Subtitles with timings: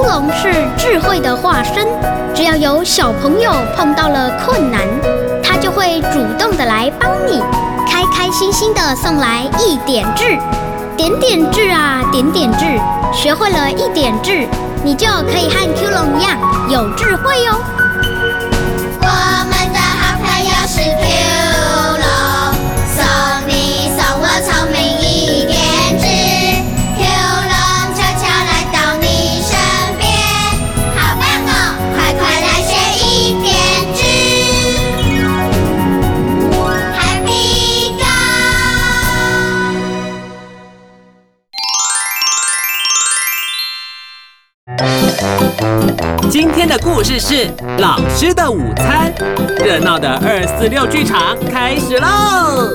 [0.00, 1.86] Q 龙是智慧的化身，
[2.34, 4.80] 只要有小朋友碰到了困难，
[5.42, 7.42] 他就会主动的来帮你，
[7.86, 10.38] 开开心心的送来一点智。
[10.96, 12.64] 点点智啊，点点智，
[13.12, 14.48] 学会了一点智，
[14.82, 16.38] 你就可以和 Q 龙一样
[16.70, 17.52] 有智慧哟。
[19.02, 19.59] 我们
[46.30, 49.12] 今天的故事是老师的午餐，
[49.64, 52.68] 热闹的二四六剧场开始喽！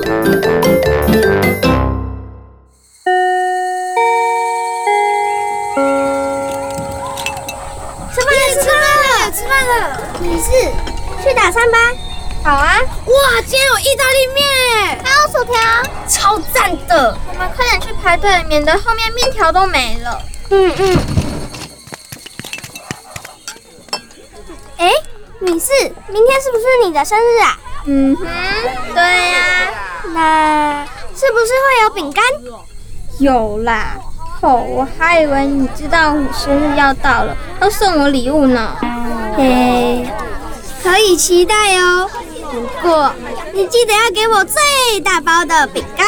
[8.12, 10.02] 吃饭了，吃饭了，吃饭了。
[10.20, 10.50] 你是
[11.24, 11.78] 去打餐吧？
[12.44, 12.76] 好啊！
[13.06, 15.58] 哇，今天有意大利面，还有薯条，
[16.06, 17.16] 超赞的。
[17.26, 20.22] 我们快点去排队，免得后面面条都没了。
[20.50, 21.25] 嗯嗯。
[24.78, 24.90] 哎，
[25.40, 25.72] 米四，
[26.08, 27.58] 明天是不是你的生日啊？
[27.86, 28.26] 嗯哼，
[28.94, 29.38] 对呀、
[30.12, 32.24] 那是不是会有饼干？
[33.20, 33.96] 有啦。
[34.42, 38.76] 哦，我还以为你知道我生日要到了，要送我礼物呢。
[39.36, 40.06] 嘿，
[40.82, 42.08] 可以期待哦。
[42.50, 43.12] 不过
[43.52, 46.06] 你记得要给我最大包的饼干。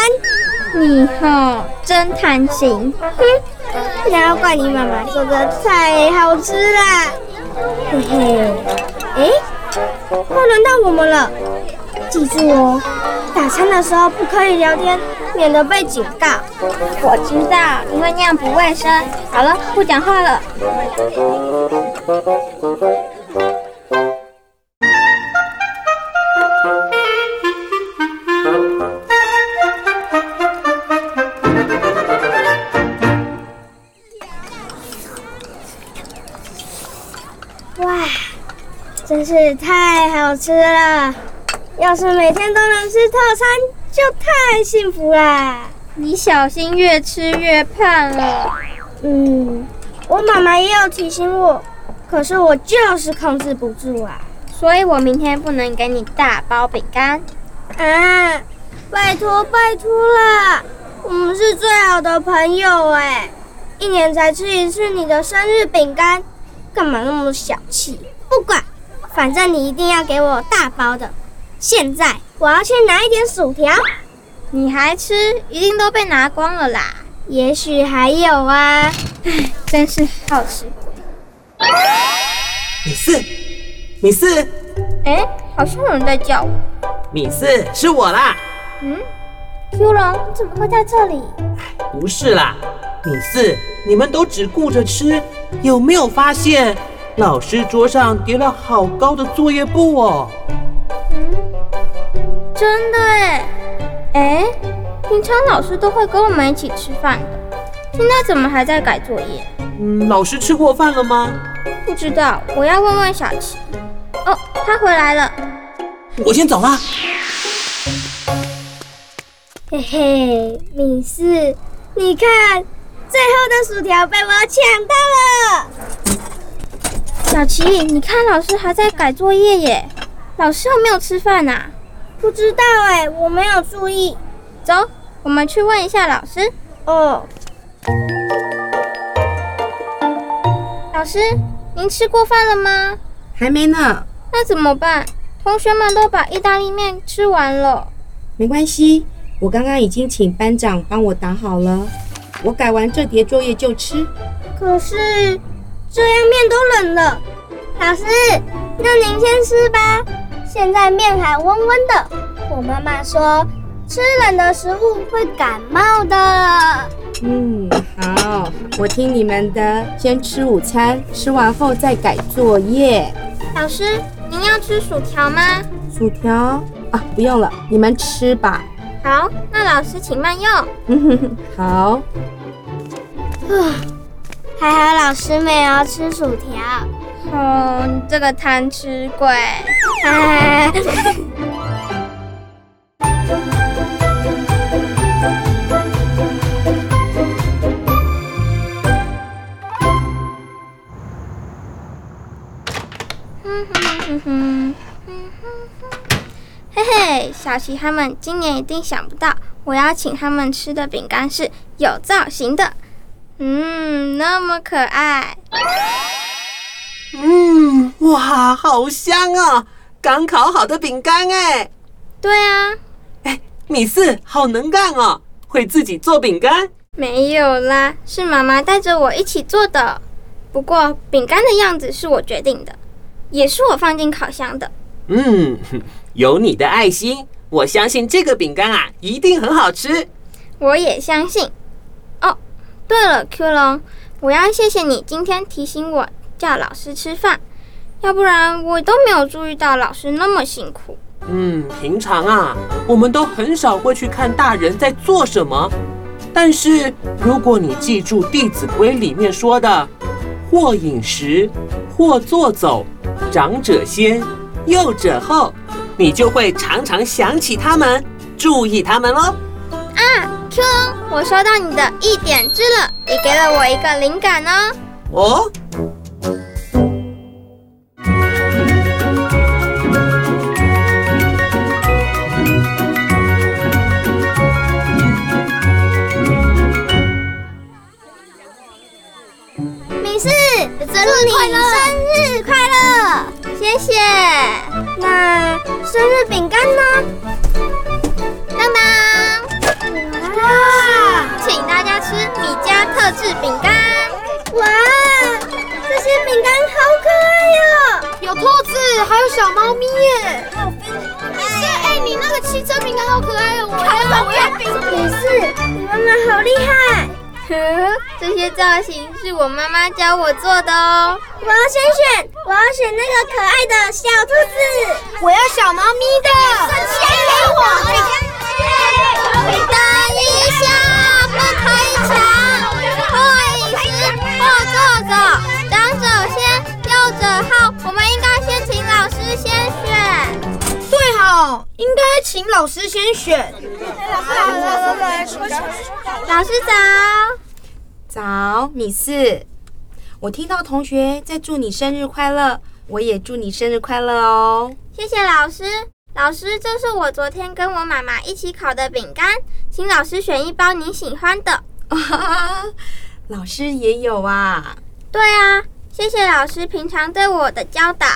[0.74, 2.92] 你吼、真贪心。
[3.00, 3.24] 哼，
[4.10, 7.06] 那要怪你妈妈做的太好吃啦。
[7.90, 8.16] 嘿嘿，
[9.16, 9.32] 诶，
[10.28, 11.30] 快轮到我们了。
[12.10, 12.80] 记住哦，
[13.34, 14.98] 打餐的时候不可以聊天，
[15.34, 16.26] 免得被警告。
[17.02, 18.90] 我知道，因为那样不卫生。
[19.30, 20.40] 好了，不讲话了。
[39.18, 41.12] 真是太好吃了！
[41.76, 43.48] 要是每天都能吃套餐，
[43.90, 45.66] 就太幸福啦。
[45.96, 48.52] 你小心越吃越胖了。
[49.02, 49.66] 嗯，
[50.06, 51.60] 我妈妈也有提醒我，
[52.08, 54.20] 可是我就是控制不住啊。
[54.56, 57.20] 所以我明天不能给你大包饼干。
[57.76, 58.40] 啊，
[58.88, 60.62] 拜托拜托啦！
[61.02, 63.28] 我们是最好的朋友哎，
[63.80, 66.22] 一年才吃一次你的生日饼干，
[66.72, 67.98] 干嘛那么小气？
[68.28, 68.62] 不管，
[69.18, 71.10] 反正你一定要给我大包的。
[71.58, 73.74] 现在我要去拿一点薯条。
[74.52, 75.42] 你还吃？
[75.50, 76.94] 一定都被拿光了啦。
[77.26, 78.82] 也许还有啊。
[79.24, 80.66] 唉，真是好吃
[81.58, 81.66] 鬼。
[82.86, 83.24] 米四，
[84.00, 84.48] 米四，
[85.04, 86.50] 哎，好像有人在叫我。
[87.10, 88.36] 米四，是我啦！
[88.82, 88.96] 嗯
[89.72, 91.20] ，Q 龙你怎么会在这里？
[91.90, 92.54] 不是啦，
[93.04, 95.20] 米四，你们都只顾着吃，
[95.60, 96.78] 有没有发现
[97.18, 100.30] 老师桌上叠了好高的作业簿哦？
[101.10, 101.34] 嗯
[102.54, 103.44] 真的哎，
[104.14, 104.46] 哎，
[105.08, 107.58] 平常老师都会跟我们一起吃饭的，
[107.92, 109.44] 现在怎么还在改作业？
[109.80, 111.28] 嗯，老师吃过饭了吗？
[111.84, 113.58] 不知道，我要问问小琪。
[114.24, 115.32] 哦，他回来了。
[116.24, 116.78] 我先走啦。
[119.72, 121.24] 嘿嘿，米四，
[121.96, 122.64] 你看，
[123.08, 125.66] 最后的薯条被我抢到了。
[127.38, 129.88] 小琪，你看老师还在改作业耶，
[130.38, 131.66] 老师有没有吃饭呐、
[132.20, 134.16] 不知道哎，我没有注意。
[134.64, 134.74] 走，
[135.22, 136.52] 我们去问一下老师。
[136.84, 137.24] 哦。
[140.92, 141.20] 老师，
[141.76, 142.98] 您吃过饭了吗？
[143.36, 145.06] 还没呢，那怎么办？
[145.44, 147.86] 同学们都把意大利面吃完了。
[148.36, 149.06] 没关系，
[149.38, 151.86] 我刚刚已经请班长帮我打好了。
[152.42, 154.04] 我改完这叠作业就吃。
[154.58, 155.38] 可是
[155.98, 157.20] 这样面都冷了。
[157.80, 158.04] 老师，
[158.78, 160.00] 那您先吃吧。
[160.46, 162.06] 现在面还温温的。
[162.48, 163.44] 我妈妈说，
[163.88, 166.16] 吃冷的食物会感冒的。
[167.24, 167.68] 嗯，
[168.00, 168.48] 好，
[168.78, 173.12] 我听你们的，先吃午餐，吃完后再改作业。
[173.56, 175.42] 老师，您您要吃薯条吗？
[175.92, 176.32] 薯条
[176.92, 178.62] 啊，不用了，你们吃吧。
[179.02, 180.50] 好，那老师请慢用。
[180.86, 182.02] 嗯哼哼，好。
[184.60, 186.50] 还好老师没有吃薯条。
[187.32, 189.28] 哦，你这个贪吃鬼！
[206.74, 209.32] 嘿嘿，小琪他们今年一定想不到，
[209.62, 212.72] 我要请他们吃的饼干是有造型的。
[213.38, 215.36] 嗯，那么可爱。
[217.14, 219.64] 嗯，哇，好香哦！
[220.00, 221.70] 刚烤好的饼干哎。
[222.20, 222.74] 对啊。
[223.22, 226.68] 哎，米四好能干哦，会自己做饼干？
[226.96, 230.02] 没有啦，是妈妈带着我一起做的。
[230.52, 232.74] 不过饼干的样子是我决定的，
[233.30, 234.70] 也是我放进烤箱的。
[235.06, 235.56] 嗯，
[236.14, 240.08] 有你的爱心，我相信这个饼干啊一定很好吃。
[240.58, 241.48] 我也相信。
[242.88, 243.80] 对了，Q 龙，
[244.20, 246.08] 我要谢谢你今天提醒我
[246.38, 247.38] 叫老师吃饭，
[248.00, 250.96] 要不然我都没有注意到老师那么辛苦。
[251.28, 252.56] 嗯，平常啊，
[252.86, 255.70] 我们都很少会去看大人在做什么，
[256.32, 256.90] 但是
[257.22, 259.86] 如果你记住《弟子规》里面说的
[260.50, 261.50] “或饮食，
[261.94, 262.86] 或坐走，
[263.30, 264.22] 长者先，
[264.64, 265.52] 幼者后”，
[265.98, 268.02] 你就会常常想起他们，
[268.38, 269.34] 注意他们喽。
[271.10, 274.72] 我收到你的一点之了，也给了我一个灵感哦。
[275.12, 275.50] 哦。
[291.00, 291.62] 祝你生
[292.06, 292.74] 日快乐！
[293.58, 293.92] 谢谢。
[294.98, 296.82] 那生日饼干呢？
[309.38, 310.50] 小猫咪耶！
[310.50, 313.68] 是，哎，你那个汽车饼干好可爱哦！
[313.70, 314.66] 我要，我要饼。
[314.90, 315.22] 也是，
[315.68, 317.06] 你妈妈好厉害。
[317.48, 317.54] 呵，
[318.20, 321.16] 这些造型是我妈妈教我做的哦。
[321.40, 324.58] 我要先选，我要选那个可爱的小兔子。
[325.22, 326.28] 我要小猫咪的。
[326.98, 327.62] 先给我。
[327.86, 328.10] 等一下，
[342.38, 343.52] 请老师先选。
[346.28, 346.72] 老师早。
[348.06, 349.44] 早，米四。
[350.20, 354.72] 我听到同学在祝你生日快乐，我也祝你生日快乐哦。
[354.96, 355.64] 谢谢老师。
[356.14, 359.34] 老师，这是我昨天跟我妈妈一起烤的饼干，
[359.68, 361.64] 请老师选一包你喜欢的。
[363.26, 364.76] 老师也有啊。
[365.10, 368.06] 对啊，谢谢老师平常对我的教导。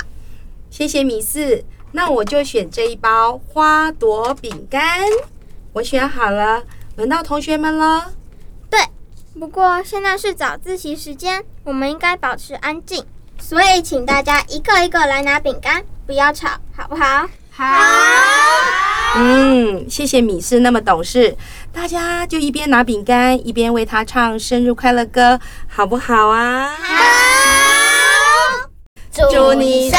[0.70, 5.00] 谢谢米四，那我就选这一包花朵饼干。
[5.74, 6.62] 我选好了，
[6.96, 8.12] 轮到同学们了。
[8.68, 8.80] 对，
[9.38, 13.04] 不过现在是早自习时间，我们应该保持安静，
[13.38, 17.28] 所以请大家一个一个来拿饼干，不要吵，好不好？
[17.54, 17.64] 好，
[19.16, 21.36] 嗯，谢谢米四那么懂事，
[21.70, 26.74] 大家就一边拿饼干一边为他唱生日快乐歌，好不好啊？
[26.82, 26.94] 好，
[29.30, 29.98] 祝你生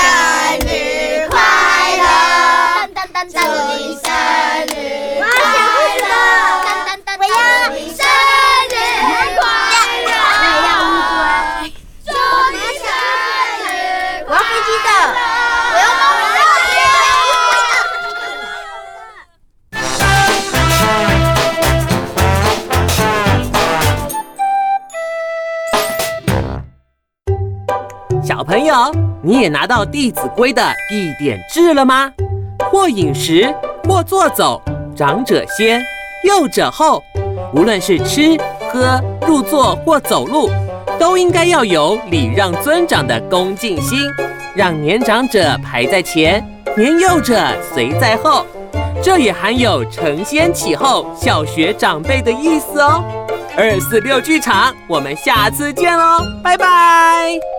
[28.24, 28.74] 小朋友，
[29.22, 32.10] 你也拿到《弟子规》的一点志了吗？
[32.72, 33.54] 或饮食，
[33.84, 34.62] 或坐走，
[34.96, 35.84] 长者先，
[36.24, 37.04] 幼者后。
[37.54, 38.38] 无论是吃、
[38.72, 40.50] 喝、入座或走路，
[40.98, 44.00] 都应该要有礼让尊长的恭敬心，
[44.56, 46.42] 让年长者排在前，
[46.78, 47.38] 年幼者
[47.74, 48.46] 随在后。
[49.04, 53.04] 这也含有承先启后、孝学长辈的意思哦。
[53.58, 57.53] 二四六剧场，我们下次见喽，拜拜。